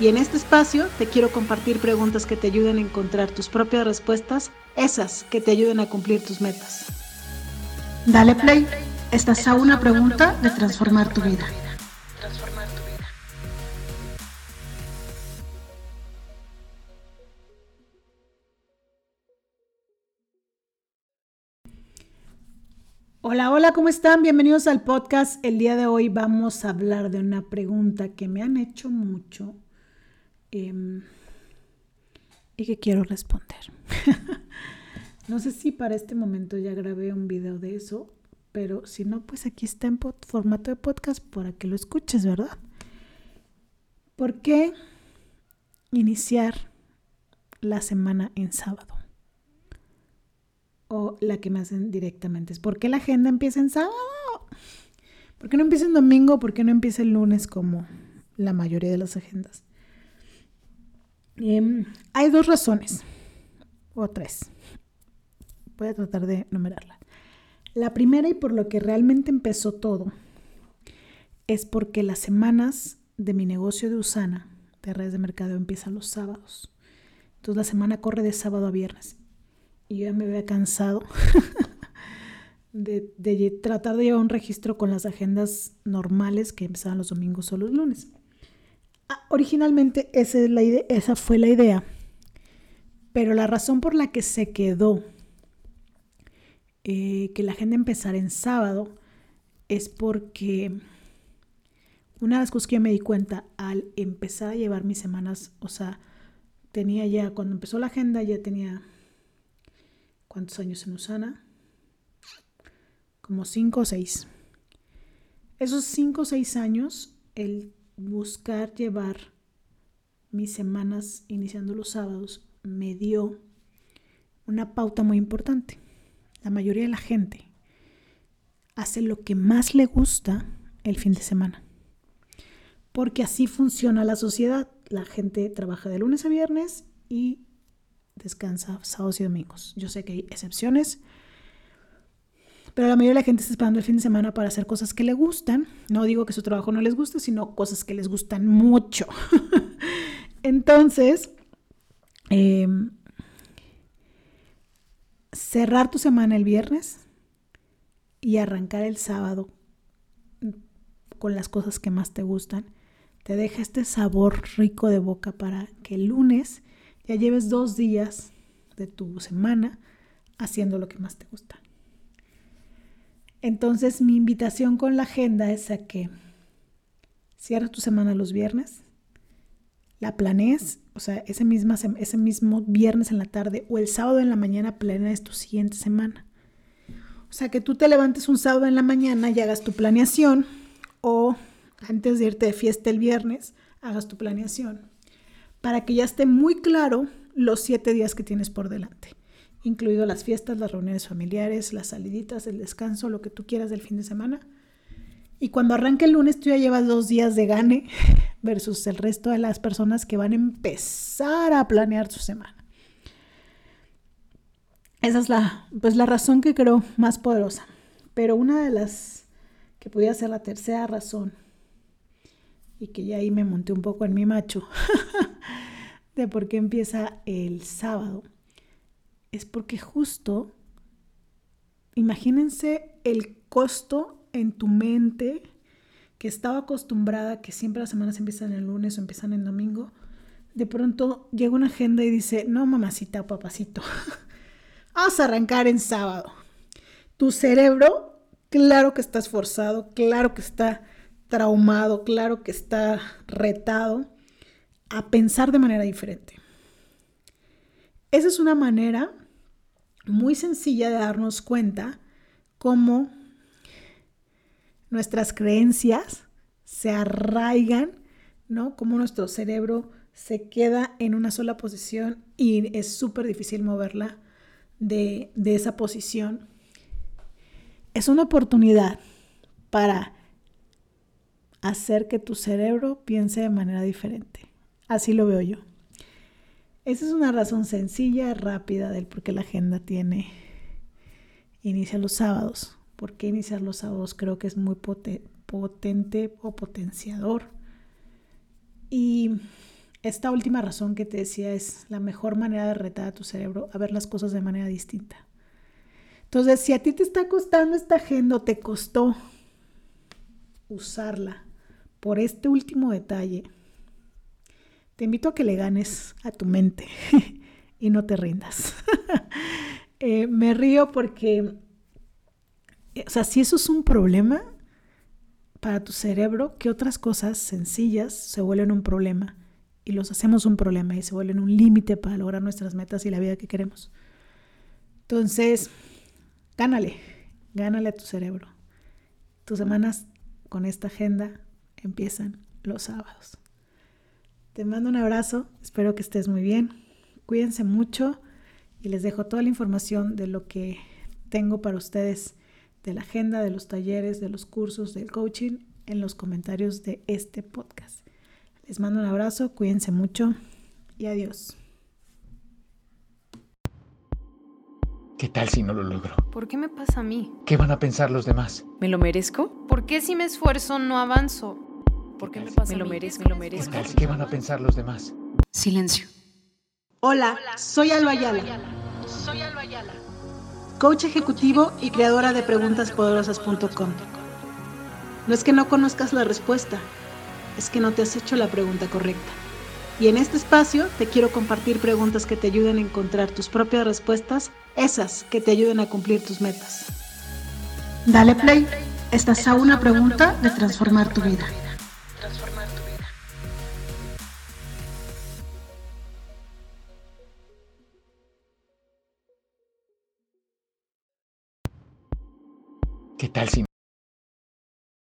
Y 0.00 0.08
en 0.08 0.16
este 0.16 0.36
espacio 0.36 0.88
te 0.98 1.06
quiero 1.06 1.30
compartir 1.30 1.78
preguntas 1.78 2.26
que 2.26 2.36
te 2.36 2.48
ayuden 2.48 2.78
a 2.78 2.80
encontrar 2.80 3.30
tus 3.30 3.48
propias 3.48 3.84
respuestas, 3.84 4.50
esas 4.74 5.22
que 5.30 5.40
te 5.40 5.52
ayuden 5.52 5.78
a 5.78 5.88
cumplir 5.88 6.20
tus 6.20 6.40
metas. 6.40 6.86
Dale 8.04 8.34
play, 8.34 8.66
estás 9.12 9.46
a 9.46 9.54
una 9.54 9.78
pregunta 9.78 10.36
de 10.42 10.50
transformar 10.50 11.14
tu 11.14 11.20
vida. 11.20 11.46
Hola, 23.20 23.52
hola, 23.52 23.72
¿cómo 23.72 23.88
están? 23.88 24.22
Bienvenidos 24.22 24.66
al 24.66 24.82
podcast. 24.82 25.42
El 25.44 25.56
día 25.58 25.76
de 25.76 25.86
hoy 25.86 26.08
vamos 26.08 26.64
a 26.64 26.70
hablar 26.70 27.10
de 27.10 27.20
una 27.20 27.48
pregunta 27.48 28.08
que 28.10 28.28
me 28.28 28.42
han 28.42 28.56
hecho 28.56 28.90
mucho 28.90 29.54
Em, 30.56 31.02
y 32.56 32.64
que 32.64 32.78
quiero 32.78 33.02
responder. 33.02 33.58
no 35.28 35.40
sé 35.40 35.50
si 35.50 35.72
para 35.72 35.96
este 35.96 36.14
momento 36.14 36.56
ya 36.56 36.72
grabé 36.74 37.12
un 37.12 37.26
video 37.26 37.58
de 37.58 37.74
eso, 37.74 38.14
pero 38.52 38.86
si 38.86 39.04
no, 39.04 39.26
pues 39.26 39.46
aquí 39.46 39.64
está 39.64 39.88
en 39.88 39.98
formato 39.98 40.70
de 40.70 40.76
podcast 40.76 41.18
para 41.18 41.52
que 41.52 41.66
lo 41.66 41.74
escuches, 41.74 42.24
¿verdad? 42.24 42.56
¿Por 44.14 44.42
qué 44.42 44.72
iniciar 45.90 46.70
la 47.60 47.80
semana 47.80 48.30
en 48.36 48.52
sábado? 48.52 48.94
O 50.86 51.18
la 51.20 51.38
que 51.38 51.50
me 51.50 51.58
hacen 51.58 51.90
directamente 51.90 52.52
es 52.52 52.60
¿por 52.60 52.78
qué 52.78 52.88
la 52.88 52.98
agenda 52.98 53.28
empieza 53.28 53.58
en 53.58 53.70
sábado? 53.70 53.92
¿Por 55.36 55.48
qué 55.48 55.56
no 55.56 55.64
empieza 55.64 55.86
en 55.86 55.94
domingo? 55.94 56.38
¿Por 56.38 56.54
qué 56.54 56.62
no 56.62 56.70
empieza 56.70 57.02
el 57.02 57.10
lunes 57.10 57.48
como 57.48 57.88
la 58.36 58.52
mayoría 58.52 58.92
de 58.92 58.98
las 58.98 59.16
agendas? 59.16 59.63
Em, 61.36 61.86
hay 62.12 62.30
dos 62.30 62.46
razones, 62.46 63.02
o 63.94 64.08
tres. 64.08 64.50
Voy 65.76 65.88
a 65.88 65.94
tratar 65.94 66.26
de 66.26 66.46
numerarla. 66.50 66.98
La 67.74 67.92
primera 67.92 68.28
y 68.28 68.34
por 68.34 68.52
lo 68.52 68.68
que 68.68 68.78
realmente 68.78 69.30
empezó 69.30 69.72
todo 69.72 70.12
es 71.46 71.66
porque 71.66 72.02
las 72.02 72.20
semanas 72.20 72.98
de 73.16 73.34
mi 73.34 73.46
negocio 73.46 73.90
de 73.90 73.96
Usana, 73.96 74.48
de 74.82 74.92
redes 74.92 75.12
de 75.12 75.18
mercado, 75.18 75.54
empiezan 75.54 75.94
los 75.94 76.06
sábados. 76.06 76.72
Entonces 77.36 77.56
la 77.56 77.64
semana 77.64 78.00
corre 78.00 78.22
de 78.22 78.32
sábado 78.32 78.66
a 78.68 78.70
viernes. 78.70 79.16
Y 79.88 79.98
yo 79.98 80.04
ya 80.06 80.12
me 80.12 80.24
había 80.24 80.46
cansado 80.46 81.02
de, 82.72 83.12
de 83.18 83.50
tratar 83.50 83.96
de 83.96 84.04
llevar 84.04 84.20
un 84.20 84.28
registro 84.28 84.78
con 84.78 84.90
las 84.90 85.04
agendas 85.04 85.74
normales 85.84 86.52
que 86.52 86.64
empezaban 86.64 86.98
los 86.98 87.08
domingos 87.08 87.52
o 87.52 87.56
los 87.56 87.72
lunes. 87.72 88.08
Ah, 89.14 89.20
originalmente 89.28 90.10
esa, 90.12 91.14
fue 91.14 91.38
la 91.38 91.46
idea, 91.46 91.84
pero 93.12 93.32
la 93.34 93.46
razón 93.46 93.80
por 93.80 93.94
la 93.94 94.10
que 94.10 94.22
se 94.22 94.50
quedó 94.50 95.04
eh, 96.82 97.30
que 97.32 97.44
la 97.44 97.52
agenda 97.52 97.76
empezara 97.76 98.18
en 98.18 98.30
sábado 98.30 98.98
es 99.68 99.88
porque 99.88 100.80
una 102.18 102.36
de 102.36 102.42
las 102.42 102.50
cosas 102.50 102.66
que 102.66 102.74
yo 102.74 102.80
me 102.80 102.90
di 102.90 102.98
cuenta 102.98 103.44
al 103.56 103.84
empezar 103.94 104.48
a 104.48 104.56
llevar 104.56 104.82
mis 104.82 104.98
semanas, 104.98 105.52
o 105.60 105.68
sea, 105.68 106.00
tenía 106.72 107.06
ya, 107.06 107.30
cuando 107.30 107.54
empezó 107.54 107.78
la 107.78 107.86
agenda 107.86 108.20
ya 108.24 108.42
tenía, 108.42 108.82
¿cuántos 110.26 110.58
años 110.58 110.84
en 110.88 110.94
Usana? 110.94 111.44
Como 113.20 113.44
cinco 113.44 113.80
o 113.80 113.84
seis. 113.84 114.26
Esos 115.60 115.84
cinco 115.84 116.22
o 116.22 116.24
seis 116.24 116.56
años, 116.56 117.14
el 117.36 117.72
buscar 117.96 118.74
llevar 118.74 119.32
mis 120.30 120.52
semanas 120.52 121.24
iniciando 121.28 121.74
los 121.74 121.90
sábados 121.90 122.44
me 122.62 122.94
dio 122.94 123.40
una 124.46 124.74
pauta 124.74 125.02
muy 125.02 125.16
importante. 125.16 125.78
La 126.42 126.50
mayoría 126.50 126.82
de 126.82 126.88
la 126.88 126.96
gente 126.96 127.50
hace 128.74 129.00
lo 129.00 129.22
que 129.22 129.34
más 129.34 129.74
le 129.74 129.86
gusta 129.86 130.46
el 130.82 130.98
fin 130.98 131.12
de 131.12 131.20
semana. 131.20 131.62
Porque 132.92 133.22
así 133.22 133.46
funciona 133.46 134.04
la 134.04 134.16
sociedad. 134.16 134.70
La 134.88 135.04
gente 135.04 135.48
trabaja 135.50 135.88
de 135.88 135.98
lunes 135.98 136.24
a 136.24 136.28
viernes 136.28 136.84
y 137.08 137.40
descansa 138.16 138.78
sábados 138.82 139.20
y 139.20 139.24
domingos. 139.24 139.74
Yo 139.76 139.88
sé 139.88 140.04
que 140.04 140.12
hay 140.12 140.20
excepciones, 140.30 141.00
pero 142.74 142.88
la 142.88 142.96
mayoría 142.96 143.10
de 143.10 143.20
la 143.20 143.22
gente 143.22 143.42
está 143.42 143.52
esperando 143.52 143.78
el 143.78 143.84
fin 143.84 143.96
de 143.96 144.02
semana 144.02 144.34
para 144.34 144.48
hacer 144.48 144.66
cosas 144.66 144.92
que 144.92 145.04
le 145.04 145.12
gustan. 145.12 145.68
No 145.88 146.02
digo 146.04 146.26
que 146.26 146.32
su 146.32 146.42
trabajo 146.42 146.72
no 146.72 146.80
les 146.80 146.96
guste, 146.96 147.20
sino 147.20 147.54
cosas 147.54 147.84
que 147.84 147.94
les 147.94 148.08
gustan 148.08 148.46
mucho. 148.46 149.06
Entonces, 150.42 151.30
em, 152.30 152.90
cerrar 155.32 155.90
tu 155.90 155.98
semana 155.98 156.34
el 156.34 156.42
viernes 156.42 156.98
y 158.20 158.38
arrancar 158.38 158.82
el 158.84 158.96
sábado 158.96 159.48
con 161.18 161.34
las 161.34 161.48
cosas 161.48 161.78
que 161.78 161.90
más 161.90 162.12
te 162.12 162.22
gustan, 162.22 162.66
te 163.22 163.36
deja 163.36 163.62
este 163.62 163.84
sabor 163.84 164.42
rico 164.56 164.88
de 164.88 164.98
boca 164.98 165.32
para 165.32 165.68
que 165.82 165.94
el 165.94 166.06
lunes 166.06 166.62
ya 167.06 167.14
lleves 167.14 167.48
dos 167.48 167.76
días 167.76 168.32
de 168.76 168.88
tu 168.88 169.20
semana 169.20 169.78
haciendo 170.38 170.78
lo 170.78 170.88
que 170.88 170.98
más 170.98 171.16
te 171.16 171.26
gusta. 171.30 171.63
Entonces 173.44 174.00
mi 174.00 174.16
invitación 174.16 174.78
con 174.78 174.96
la 174.96 175.02
agenda 175.02 175.52
es 175.52 175.70
a 175.70 175.76
que 175.76 176.08
cierres 177.36 177.70
tu 177.70 177.82
semana 177.82 178.14
los 178.14 178.32
viernes, 178.32 178.84
la 180.00 180.16
planees, 180.16 180.78
o 180.94 180.98
sea, 180.98 181.16
ese, 181.26 181.44
misma, 181.44 181.74
ese 181.98 182.16
mismo 182.16 182.62
viernes 182.66 183.10
en 183.10 183.18
la 183.18 183.26
tarde 183.26 183.66
o 183.68 183.76
el 183.76 183.86
sábado 183.86 184.18
en 184.18 184.30
la 184.30 184.36
mañana 184.36 184.78
planees 184.78 185.22
tu 185.22 185.34
siguiente 185.34 185.76
semana. 185.76 186.24
O 187.28 187.34
sea, 187.34 187.50
que 187.50 187.60
tú 187.60 187.74
te 187.74 187.86
levantes 187.86 188.30
un 188.30 188.38
sábado 188.38 188.64
en 188.64 188.74
la 188.74 188.82
mañana 188.82 189.28
y 189.28 189.38
hagas 189.38 189.60
tu 189.60 189.72
planeación 189.72 190.46
o 191.02 191.36
antes 191.86 192.20
de 192.20 192.24
irte 192.24 192.46
de 192.46 192.54
fiesta 192.54 192.88
el 192.88 192.98
viernes, 192.98 193.52
hagas 193.82 194.08
tu 194.08 194.16
planeación 194.16 194.88
para 195.60 195.84
que 195.84 195.92
ya 195.92 196.04
esté 196.04 196.24
muy 196.24 196.62
claro 196.62 197.08
los 197.34 197.60
siete 197.60 197.92
días 197.92 198.14
que 198.14 198.22
tienes 198.22 198.48
por 198.48 198.70
delante 198.70 199.10
incluido 199.64 200.06
las 200.06 200.22
fiestas, 200.22 200.58
las 200.58 200.70
reuniones 200.70 201.08
familiares, 201.08 201.72
las 201.72 201.88
saliditas, 201.88 202.46
el 202.46 202.58
descanso, 202.58 203.08
lo 203.08 203.20
que 203.20 203.30
tú 203.30 203.46
quieras 203.46 203.70
del 203.70 203.80
fin 203.80 203.96
de 203.96 204.04
semana. 204.04 204.40
Y 205.40 205.48
cuando 205.48 205.74
arranque 205.74 206.04
el 206.04 206.12
lunes, 206.12 206.38
tú 206.38 206.50
ya 206.50 206.58
llevas 206.58 206.86
dos 206.86 207.08
días 207.08 207.34
de 207.34 207.46
gane 207.46 207.88
versus 208.42 208.86
el 208.86 208.96
resto 208.96 209.30
de 209.30 209.38
las 209.38 209.58
personas 209.58 210.06
que 210.06 210.16
van 210.16 210.32
a 210.32 210.36
empezar 210.36 211.52
a 211.52 211.66
planear 211.66 212.10
su 212.12 212.20
semana. 212.20 212.64
Esa 215.00 215.18
es 215.18 215.28
la, 215.28 215.66
pues 215.80 215.96
la 215.96 216.06
razón 216.06 216.40
que 216.40 216.54
creo 216.54 216.82
más 216.96 217.18
poderosa. 217.18 217.66
Pero 218.12 218.36
una 218.36 218.62
de 218.62 218.70
las 218.70 219.24
que 219.78 219.90
podía 219.90 220.14
ser 220.14 220.30
la 220.30 220.42
tercera 220.42 220.86
razón, 220.86 221.34
y 222.78 222.88
que 222.88 223.04
ya 223.04 223.16
ahí 223.16 223.30
me 223.30 223.44
monté 223.44 223.72
un 223.72 223.82
poco 223.82 224.04
en 224.04 224.14
mi 224.14 224.26
macho, 224.26 224.66
de 226.16 226.28
por 226.28 226.48
qué 226.48 226.58
empieza 226.58 227.18
el 227.26 227.62
sábado, 227.62 228.22
es 229.36 229.44
porque 229.44 229.78
justo, 229.78 230.54
imagínense 231.96 232.94
el 233.02 233.36
costo 233.48 234.24
en 234.32 234.52
tu 234.52 234.68
mente 234.68 235.42
que 236.18 236.28
estaba 236.28 236.58
acostumbrada 236.58 237.40
que 237.40 237.50
siempre 237.50 237.80
las 237.80 237.90
semanas 237.90 238.18
empiezan 238.18 238.52
el 238.52 238.64
lunes 238.64 238.96
o 238.96 239.00
empiezan 239.00 239.32
el 239.32 239.44
domingo, 239.44 239.90
de 240.54 240.66
pronto 240.66 241.28
llega 241.32 241.52
una 241.52 241.66
agenda 241.66 242.04
y 242.04 242.10
dice, 242.10 242.44
no 242.48 242.64
mamacita 242.64 243.22
o 243.22 243.26
papacito, 243.26 243.82
vamos 244.94 245.18
a 245.18 245.24
arrancar 245.24 245.66
en 245.66 245.80
sábado. 245.80 246.32
Tu 247.16 247.32
cerebro, 247.32 248.20
claro 248.50 248.94
que 248.94 249.00
está 249.00 249.18
esforzado, 249.18 249.92
claro 249.94 250.32
que 250.34 250.42
está 250.42 250.82
traumado, 251.26 252.04
claro 252.04 252.44
que 252.44 252.52
está 252.52 253.00
retado 253.26 254.14
a 254.90 255.10
pensar 255.10 255.50
de 255.50 255.58
manera 255.58 255.82
diferente. 255.82 256.34
Esa 258.12 258.28
es 258.28 258.38
una 258.38 258.54
manera 258.54 259.12
muy 260.06 260.34
sencilla 260.34 260.90
de 260.90 260.96
darnos 260.96 261.42
cuenta 261.42 261.98
cómo 262.58 263.10
nuestras 264.90 265.32
creencias 265.32 266.24
se 266.64 266.90
arraigan, 266.90 267.92
¿no? 268.48 268.76
Cómo 268.76 268.96
nuestro 268.96 269.28
cerebro 269.28 269.90
se 270.12 270.48
queda 270.48 270.94
en 270.98 271.14
una 271.14 271.30
sola 271.30 271.56
posición 271.56 272.24
y 272.36 272.76
es 272.76 272.96
súper 272.96 273.26
difícil 273.26 273.62
moverla 273.62 274.18
de, 274.78 275.32
de 275.34 275.54
esa 275.54 275.76
posición, 275.76 276.48
es 277.94 278.08
una 278.08 278.22
oportunidad 278.22 278.98
para 279.70 280.12
hacer 281.60 282.08
que 282.08 282.18
tu 282.18 282.34
cerebro 282.34 283.02
piense 283.04 283.40
de 283.40 283.50
manera 283.50 283.82
diferente. 283.82 284.46
Así 284.88 285.12
lo 285.12 285.26
veo 285.26 285.40
yo. 285.40 285.58
Esa 286.84 287.06
es 287.06 287.12
una 287.12 287.32
razón 287.32 287.64
sencilla, 287.64 288.34
rápida 288.34 288.90
del 288.90 289.06
por 289.06 289.22
qué 289.22 289.32
la 289.32 289.40
agenda 289.40 289.80
tiene 289.80 290.30
inicia 291.62 291.98
los 291.98 292.12
sábados. 292.12 292.76
¿Por 292.96 293.14
qué 293.14 293.28
iniciar 293.28 293.62
los 293.62 293.78
sábados? 293.78 294.14
Creo 294.14 294.38
que 294.38 294.46
es 294.46 294.58
muy 294.58 294.76
potente 295.46 296.36
o 296.42 296.54
potenciador. 296.54 297.44
Y 298.90 299.40
esta 300.02 300.30
última 300.30 300.60
razón 300.60 300.94
que 300.94 301.06
te 301.06 301.16
decía 301.16 301.54
es 301.54 301.86
la 301.88 302.00
mejor 302.00 302.36
manera 302.36 302.66
de 302.66 302.74
retar 302.74 303.08
a 303.08 303.14
tu 303.14 303.24
cerebro 303.24 303.70
a 303.72 303.78
ver 303.78 303.90
las 303.90 304.06
cosas 304.06 304.32
de 304.32 304.42
manera 304.42 304.66
distinta. 304.66 305.16
Entonces, 306.24 306.60
si 306.60 306.74
a 306.74 306.82
ti 306.82 306.92
te 306.92 307.02
está 307.02 307.28
costando 307.28 307.76
esta 307.76 307.96
agenda 307.96 308.44
te 308.44 308.58
costó 308.58 309.16
usarla 310.68 311.44
por 312.00 312.18
este 312.18 312.48
último 312.48 312.90
detalle, 312.90 313.44
te 314.96 315.04
invito 315.04 315.28
a 315.28 315.34
que 315.34 315.44
le 315.44 315.56
ganes 315.56 316.14
a 316.22 316.30
tu 316.30 316.44
mente 316.46 316.86
y 317.78 317.90
no 317.90 318.04
te 318.04 318.16
rindas. 318.16 318.74
Eh, 320.00 320.26
me 320.26 320.52
río 320.52 320.92
porque, 320.92 321.54
o 323.06 323.10
sea, 323.10 323.24
si 323.24 323.40
eso 323.40 323.56
es 323.56 323.70
un 323.70 323.84
problema 323.84 324.42
para 325.60 325.82
tu 325.82 325.92
cerebro, 325.92 326.58
que 326.58 326.68
otras 326.68 326.98
cosas 326.98 327.38
sencillas 327.38 328.12
se 328.12 328.42
vuelven 328.42 328.70
un 328.70 328.82
problema 328.82 329.38
y 329.82 329.92
los 329.92 330.10
hacemos 330.10 330.44
un 330.44 330.56
problema 330.56 330.94
y 330.96 331.02
se 331.02 331.14
vuelven 331.14 331.38
un 331.38 331.56
límite 331.56 331.96
para 331.96 332.18
lograr 332.18 332.42
nuestras 332.42 332.74
metas 332.74 333.06
y 333.06 333.10
la 333.10 333.18
vida 333.18 333.36
que 333.36 333.46
queremos. 333.46 333.92
Entonces, 335.02 335.70
gánale, 336.58 336.96
gánale 337.54 337.88
a 337.88 337.92
tu 337.92 338.04
cerebro. 338.04 338.48
Tus 339.46 339.58
semanas 339.58 340.06
con 340.50 340.66
esta 340.66 340.88
agenda 340.88 341.40
empiezan 341.76 342.44
los 342.62 342.82
sábados. 342.82 343.38
Te 344.54 344.64
mando 344.64 344.88
un 344.88 344.94
abrazo, 344.94 345.48
espero 345.62 345.96
que 345.96 346.02
estés 346.02 346.28
muy 346.28 346.40
bien. 346.40 346.70
Cuídense 347.26 347.64
mucho 347.64 348.20
y 348.80 348.88
les 348.88 349.02
dejo 349.02 349.26
toda 349.26 349.42
la 349.42 349.48
información 349.48 350.14
de 350.14 350.28
lo 350.28 350.46
que 350.46 350.78
tengo 351.28 351.60
para 351.60 351.76
ustedes, 351.76 352.36
de 352.84 352.94
la 352.94 353.00
agenda, 353.00 353.42
de 353.42 353.50
los 353.50 353.66
talleres, 353.66 354.20
de 354.20 354.28
los 354.28 354.46
cursos, 354.46 354.94
del 354.94 355.10
coaching, 355.10 355.58
en 355.86 356.00
los 356.00 356.14
comentarios 356.14 356.84
de 356.84 357.02
este 357.08 357.42
podcast. 357.42 358.06
Les 358.64 358.78
mando 358.78 359.00
un 359.00 359.06
abrazo, 359.06 359.56
cuídense 359.56 359.90
mucho 359.90 360.34
y 360.98 361.06
adiós. 361.06 361.56
¿Qué 365.18 365.28
tal 365.28 365.48
si 365.48 365.64
no 365.64 365.74
lo 365.74 365.82
logro? 365.82 366.14
¿Por 366.30 366.46
qué 366.46 366.56
me 366.56 366.68
pasa 366.68 367.00
a 367.00 367.02
mí? 367.02 367.32
¿Qué 367.44 367.56
van 367.56 367.72
a 367.72 367.80
pensar 367.80 368.12
los 368.12 368.24
demás? 368.24 368.64
¿Me 368.80 368.86
lo 368.86 368.98
merezco? 368.98 369.66
¿Por 369.66 369.84
qué 369.84 370.00
si 370.00 370.14
me 370.14 370.24
esfuerzo 370.24 370.78
no 370.78 370.98
avanzo? 370.98 371.63
¿Por 372.18 372.30
qué 372.30 372.40
me 372.40 372.52
pasa 372.52 372.72
Me 372.72 372.78
lo 372.78 372.86
merezco, 372.86 373.24
me 373.24 373.30
lo 373.30 373.36
merezco. 373.36 373.72
¿Qué, 373.72 373.82
tal, 373.82 373.94
¿Qué 373.94 374.06
van 374.06 374.20
a 374.20 374.26
pensar 374.26 374.60
los 374.60 374.76
demás? 374.76 375.12
Silencio. 375.52 376.06
Hola, 377.00 377.36
soy 377.56 377.90
Alba 377.90 378.12
Ayala. 378.12 378.42
Soy 379.06 379.40
Alba 379.40 379.62
Ayala. 379.62 379.92
Coach 380.78 381.04
ejecutivo 381.04 381.72
y 381.80 381.90
creadora 381.90 382.32
de 382.32 382.42
preguntaspoderosas.com. 382.42 383.88
No 385.26 385.34
es 385.34 385.44
que 385.44 385.52
no 385.52 385.68
conozcas 385.68 386.12
la 386.12 386.24
respuesta, 386.24 386.78
es 387.58 387.70
que 387.70 387.80
no 387.80 387.92
te 387.92 388.02
has 388.02 388.16
hecho 388.16 388.36
la 388.36 388.48
pregunta 388.48 388.86
correcta. 388.86 389.32
Y 390.00 390.08
en 390.08 390.16
este 390.16 390.36
espacio 390.36 390.86
te 390.98 391.06
quiero 391.06 391.30
compartir 391.30 391.78
preguntas 391.78 392.26
que 392.26 392.36
te 392.36 392.48
ayuden 392.48 392.78
a 392.78 392.80
encontrar 392.80 393.30
tus 393.30 393.48
propias 393.48 393.86
respuestas, 393.86 394.50
esas 394.76 395.24
que 395.30 395.40
te 395.40 395.52
ayuden 395.52 395.80
a 395.80 395.86
cumplir 395.86 396.24
tus 396.24 396.40
metas. 396.40 396.86
Dale 398.06 398.34
play, 398.34 398.66
estás 399.12 399.46
a 399.46 399.54
una 399.54 399.78
pregunta 399.78 400.34
de 400.42 400.50
transformar 400.50 401.12
tu 401.12 401.20
vida. 401.20 401.46
Tal 413.34 413.48
si 413.48 413.64